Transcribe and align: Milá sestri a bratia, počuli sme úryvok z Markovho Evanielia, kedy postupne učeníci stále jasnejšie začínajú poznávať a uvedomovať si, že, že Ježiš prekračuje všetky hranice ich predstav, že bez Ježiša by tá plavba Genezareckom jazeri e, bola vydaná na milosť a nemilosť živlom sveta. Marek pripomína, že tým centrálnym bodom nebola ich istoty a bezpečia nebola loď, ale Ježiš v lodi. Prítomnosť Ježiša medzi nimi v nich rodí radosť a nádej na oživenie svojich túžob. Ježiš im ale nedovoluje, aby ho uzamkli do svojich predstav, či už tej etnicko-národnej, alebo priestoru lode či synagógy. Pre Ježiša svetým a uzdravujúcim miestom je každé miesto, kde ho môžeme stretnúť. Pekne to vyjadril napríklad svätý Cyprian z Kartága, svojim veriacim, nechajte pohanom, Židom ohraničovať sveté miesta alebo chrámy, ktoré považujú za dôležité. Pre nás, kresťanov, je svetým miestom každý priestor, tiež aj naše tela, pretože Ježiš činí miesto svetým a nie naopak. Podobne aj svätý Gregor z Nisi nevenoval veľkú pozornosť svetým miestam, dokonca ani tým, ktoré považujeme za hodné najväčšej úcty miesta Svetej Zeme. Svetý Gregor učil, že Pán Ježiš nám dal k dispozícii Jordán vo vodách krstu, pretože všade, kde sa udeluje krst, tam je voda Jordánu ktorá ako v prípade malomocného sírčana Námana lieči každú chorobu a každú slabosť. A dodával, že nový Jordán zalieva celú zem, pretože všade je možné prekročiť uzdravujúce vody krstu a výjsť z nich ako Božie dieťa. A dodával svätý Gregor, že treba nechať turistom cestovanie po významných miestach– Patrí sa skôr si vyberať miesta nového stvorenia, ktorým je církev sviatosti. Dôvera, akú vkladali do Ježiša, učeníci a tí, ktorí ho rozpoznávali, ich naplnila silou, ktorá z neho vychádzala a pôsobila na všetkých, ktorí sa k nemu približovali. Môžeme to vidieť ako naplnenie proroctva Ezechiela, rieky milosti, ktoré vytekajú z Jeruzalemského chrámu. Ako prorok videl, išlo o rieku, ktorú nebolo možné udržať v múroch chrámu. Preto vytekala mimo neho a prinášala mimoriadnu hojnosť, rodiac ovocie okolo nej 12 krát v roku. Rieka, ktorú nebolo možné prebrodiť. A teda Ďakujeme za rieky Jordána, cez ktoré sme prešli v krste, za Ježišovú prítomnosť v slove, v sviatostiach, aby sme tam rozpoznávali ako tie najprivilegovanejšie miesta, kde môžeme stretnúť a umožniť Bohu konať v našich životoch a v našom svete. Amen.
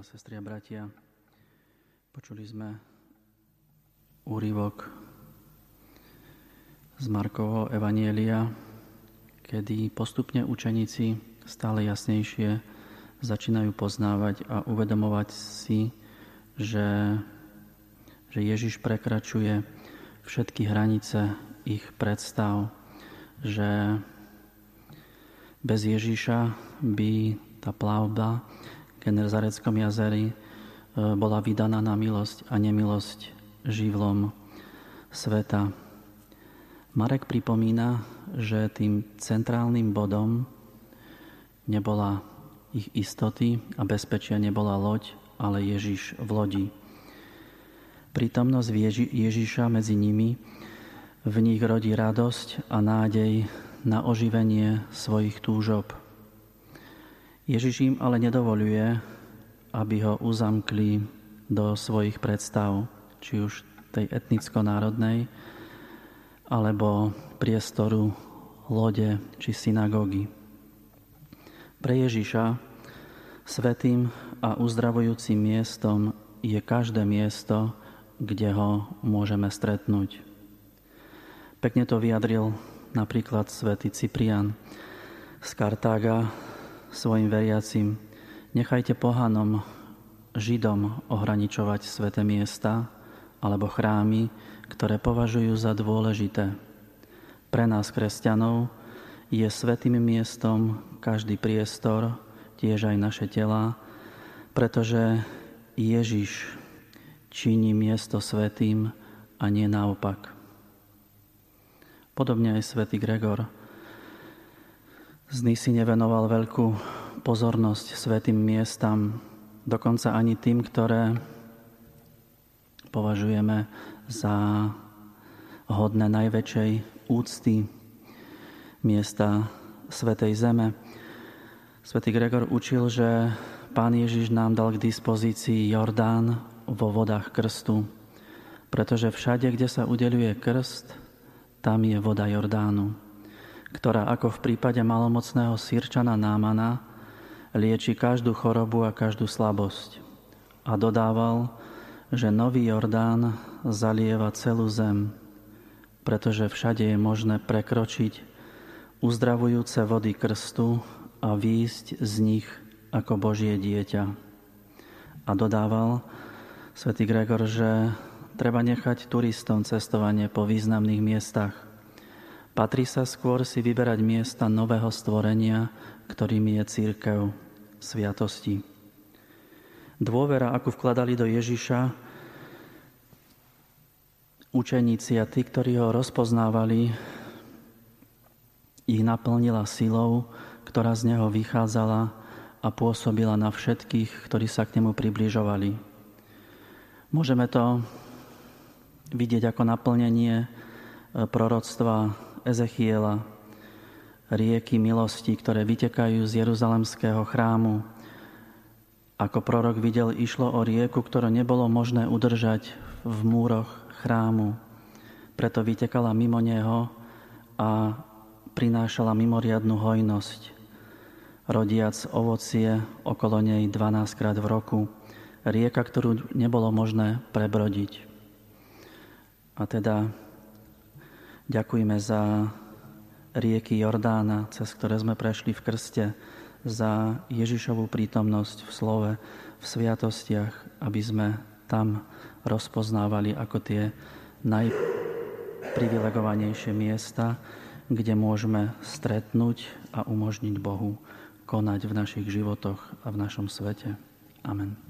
Milá 0.00 0.16
sestri 0.16 0.32
a 0.32 0.40
bratia, 0.40 0.88
počuli 2.16 2.40
sme 2.48 2.72
úryvok 4.24 4.88
z 6.96 7.04
Markovho 7.04 7.68
Evanielia, 7.68 8.48
kedy 9.44 9.92
postupne 9.92 10.40
učeníci 10.40 11.20
stále 11.44 11.84
jasnejšie 11.84 12.64
začínajú 13.20 13.76
poznávať 13.76 14.40
a 14.48 14.64
uvedomovať 14.64 15.36
si, 15.36 15.92
že, 16.56 17.20
že 18.32 18.40
Ježiš 18.40 18.80
prekračuje 18.80 19.60
všetky 20.24 20.64
hranice 20.64 21.36
ich 21.68 21.84
predstav, 22.00 22.72
že 23.44 24.00
bez 25.60 25.84
Ježiša 25.84 26.56
by 26.80 27.36
tá 27.60 27.76
plavba 27.76 28.48
Genezareckom 29.00 29.80
jazeri 29.80 30.28
e, 30.28 30.34
bola 30.94 31.40
vydaná 31.40 31.80
na 31.80 31.96
milosť 31.96 32.44
a 32.52 32.60
nemilosť 32.60 33.32
živlom 33.64 34.32
sveta. 35.08 35.72
Marek 36.94 37.24
pripomína, 37.24 38.04
že 38.36 38.68
tým 38.70 39.06
centrálnym 39.16 39.94
bodom 39.94 40.46
nebola 41.66 42.22
ich 42.70 42.90
istoty 42.94 43.58
a 43.78 43.82
bezpečia 43.86 44.38
nebola 44.38 44.78
loď, 44.78 45.14
ale 45.38 45.62
Ježiš 45.62 46.18
v 46.18 46.30
lodi. 46.30 46.66
Prítomnosť 48.10 48.68
Ježiša 49.14 49.70
medzi 49.70 49.94
nimi 49.94 50.34
v 51.22 51.36
nich 51.44 51.62
rodí 51.62 51.94
radosť 51.94 52.72
a 52.72 52.82
nádej 52.82 53.46
na 53.84 54.02
oživenie 54.02 54.82
svojich 54.90 55.38
túžob. 55.38 55.99
Ježiš 57.50 57.82
im 57.82 57.94
ale 57.98 58.22
nedovoluje, 58.22 58.94
aby 59.74 59.96
ho 60.06 60.14
uzamkli 60.22 61.02
do 61.50 61.74
svojich 61.74 62.22
predstav, 62.22 62.86
či 63.18 63.42
už 63.42 63.66
tej 63.90 64.06
etnicko-národnej, 64.06 65.26
alebo 66.46 67.10
priestoru 67.42 68.14
lode 68.70 69.18
či 69.42 69.50
synagógy. 69.50 70.30
Pre 71.82 71.90
Ježiša 71.90 72.54
svetým 73.42 74.14
a 74.38 74.54
uzdravujúcim 74.54 75.34
miestom 75.34 76.14
je 76.46 76.62
každé 76.62 77.02
miesto, 77.02 77.74
kde 78.22 78.54
ho 78.54 78.86
môžeme 79.02 79.50
stretnúť. 79.50 80.22
Pekne 81.58 81.82
to 81.82 81.98
vyjadril 81.98 82.54
napríklad 82.94 83.50
svätý 83.50 83.90
Cyprian 83.90 84.54
z 85.42 85.50
Kartága, 85.58 86.30
svojim 86.90 87.30
veriacim, 87.30 87.98
nechajte 88.54 88.94
pohanom, 88.94 89.62
Židom 90.30 91.10
ohraničovať 91.10 91.90
sveté 91.90 92.22
miesta 92.22 92.86
alebo 93.42 93.66
chrámy, 93.66 94.30
ktoré 94.70 95.02
považujú 95.02 95.58
za 95.58 95.74
dôležité. 95.74 96.54
Pre 97.50 97.64
nás, 97.66 97.90
kresťanov, 97.90 98.70
je 99.26 99.42
svetým 99.50 99.98
miestom 99.98 100.78
každý 101.02 101.34
priestor, 101.34 102.14
tiež 102.62 102.94
aj 102.94 102.96
naše 102.98 103.26
tela, 103.26 103.74
pretože 104.54 105.18
Ježiš 105.74 106.54
činí 107.34 107.74
miesto 107.74 108.22
svetým 108.22 108.94
a 109.42 109.44
nie 109.50 109.66
naopak. 109.66 110.30
Podobne 112.14 112.54
aj 112.54 112.70
svätý 112.70 113.02
Gregor 113.02 113.50
z 115.30 115.46
Nisi 115.46 115.70
nevenoval 115.70 116.26
veľkú 116.26 116.66
pozornosť 117.22 117.94
svetým 117.94 118.34
miestam, 118.34 119.22
dokonca 119.62 120.10
ani 120.10 120.34
tým, 120.34 120.58
ktoré 120.58 121.14
považujeme 122.90 123.70
za 124.10 124.34
hodné 125.70 126.10
najväčšej 126.10 126.70
úcty 127.06 127.62
miesta 128.82 129.46
Svetej 129.86 130.34
Zeme. 130.34 130.74
Svetý 131.86 132.10
Gregor 132.10 132.50
učil, 132.50 132.90
že 132.90 133.30
Pán 133.70 133.94
Ježiš 133.94 134.34
nám 134.34 134.58
dal 134.58 134.74
k 134.74 134.82
dispozícii 134.82 135.70
Jordán 135.70 136.42
vo 136.66 136.90
vodách 136.90 137.30
krstu, 137.30 137.86
pretože 138.66 139.14
všade, 139.14 139.46
kde 139.54 139.70
sa 139.70 139.86
udeluje 139.86 140.34
krst, 140.34 140.90
tam 141.62 141.86
je 141.86 142.02
voda 142.02 142.26
Jordánu 142.26 143.09
ktorá 143.70 144.10
ako 144.10 144.34
v 144.34 144.42
prípade 144.50 144.82
malomocného 144.82 145.54
sírčana 145.54 146.18
Námana 146.18 146.82
lieči 147.54 147.94
každú 147.94 148.34
chorobu 148.34 148.86
a 148.86 148.94
každú 148.94 149.30
slabosť. 149.30 150.02
A 150.66 150.74
dodával, 150.74 151.50
že 152.10 152.30
nový 152.30 152.66
Jordán 152.66 153.38
zalieva 153.62 154.30
celú 154.34 154.66
zem, 154.66 155.14
pretože 156.02 156.50
všade 156.50 156.94
je 156.94 156.98
možné 156.98 157.38
prekročiť 157.38 158.26
uzdravujúce 159.00 159.86
vody 159.86 160.12
krstu 160.14 160.82
a 161.22 161.38
výjsť 161.38 162.02
z 162.02 162.12
nich 162.20 162.46
ako 162.90 163.16
Božie 163.16 163.54
dieťa. 163.54 164.04
A 165.26 165.30
dodával 165.38 166.02
svätý 166.74 167.06
Gregor, 167.06 167.46
že 167.46 167.94
treba 168.34 168.66
nechať 168.66 169.06
turistom 169.06 169.62
cestovanie 169.62 170.26
po 170.26 170.42
významných 170.42 171.02
miestach– 171.02 171.54
Patrí 172.60 172.84
sa 172.84 173.08
skôr 173.08 173.40
si 173.48 173.64
vyberať 173.64 174.04
miesta 174.04 174.44
nového 174.44 174.92
stvorenia, 174.92 175.72
ktorým 176.12 176.60
je 176.60 176.62
církev 176.68 177.32
sviatosti. 177.80 178.60
Dôvera, 179.96 180.52
akú 180.52 180.68
vkladali 180.68 181.16
do 181.16 181.24
Ježiša, 181.24 181.88
učeníci 184.52 185.16
a 185.16 185.24
tí, 185.24 185.40
ktorí 185.40 185.80
ho 185.80 185.88
rozpoznávali, 185.88 186.92
ich 188.84 189.02
naplnila 189.08 189.64
silou, 189.64 190.28
ktorá 190.68 190.92
z 190.92 191.16
neho 191.16 191.32
vychádzala 191.32 192.12
a 192.60 192.68
pôsobila 192.68 193.40
na 193.40 193.48
všetkých, 193.48 194.28
ktorí 194.28 194.44
sa 194.44 194.68
k 194.68 194.76
nemu 194.76 194.92
približovali. 194.92 195.80
Môžeme 197.08 197.48
to 197.48 197.80
vidieť 199.16 199.48
ako 199.48 199.64
naplnenie 199.64 200.44
proroctva 201.16 202.28
Ezechiela, 202.46 203.20
rieky 204.30 204.78
milosti, 204.78 205.34
ktoré 205.34 205.66
vytekajú 205.66 206.22
z 206.24 206.46
Jeruzalemského 206.46 207.26
chrámu. 207.26 207.82
Ako 209.20 209.44
prorok 209.44 209.76
videl, 209.82 210.16
išlo 210.16 210.48
o 210.48 210.64
rieku, 210.64 211.04
ktorú 211.04 211.28
nebolo 211.28 211.68
možné 211.68 212.08
udržať 212.08 212.72
v 213.04 213.18
múroch 213.26 213.68
chrámu. 214.00 214.56
Preto 215.36 215.60
vytekala 215.60 216.16
mimo 216.16 216.40
neho 216.40 216.88
a 217.60 218.00
prinášala 218.56 219.12
mimoriadnu 219.12 219.76
hojnosť, 219.76 220.52
rodiac 221.50 221.96
ovocie 222.14 222.80
okolo 223.04 223.42
nej 223.44 223.68
12 223.68 224.18
krát 224.18 224.38
v 224.38 224.46
roku. 224.46 224.78
Rieka, 225.44 225.80
ktorú 225.80 226.32
nebolo 226.36 226.68
možné 226.68 227.24
prebrodiť. 227.32 228.04
A 229.56 229.64
teda 229.64 230.08
Ďakujeme 231.50 231.98
za 231.98 232.46
rieky 233.34 233.82
Jordána, 233.82 234.46
cez 234.54 234.70
ktoré 234.70 235.02
sme 235.02 235.18
prešli 235.18 235.50
v 235.50 235.66
krste, 235.66 236.14
za 236.62 237.18
Ježišovú 237.26 237.90
prítomnosť 237.90 238.62
v 238.62 238.70
slove, 238.70 239.18
v 239.58 239.64
sviatostiach, 239.64 240.54
aby 240.78 241.00
sme 241.02 241.42
tam 241.66 242.06
rozpoznávali 242.46 243.34
ako 243.34 243.66
tie 243.66 243.90
najprivilegovanejšie 244.46 246.70
miesta, 246.70 247.34
kde 247.90 248.14
môžeme 248.14 248.70
stretnúť 248.84 249.66
a 249.90 250.06
umožniť 250.06 250.54
Bohu 250.62 251.02
konať 251.50 251.90
v 251.90 251.96
našich 251.98 252.30
životoch 252.30 252.78
a 253.02 253.10
v 253.10 253.26
našom 253.26 253.50
svete. 253.50 253.98
Amen. 254.46 254.89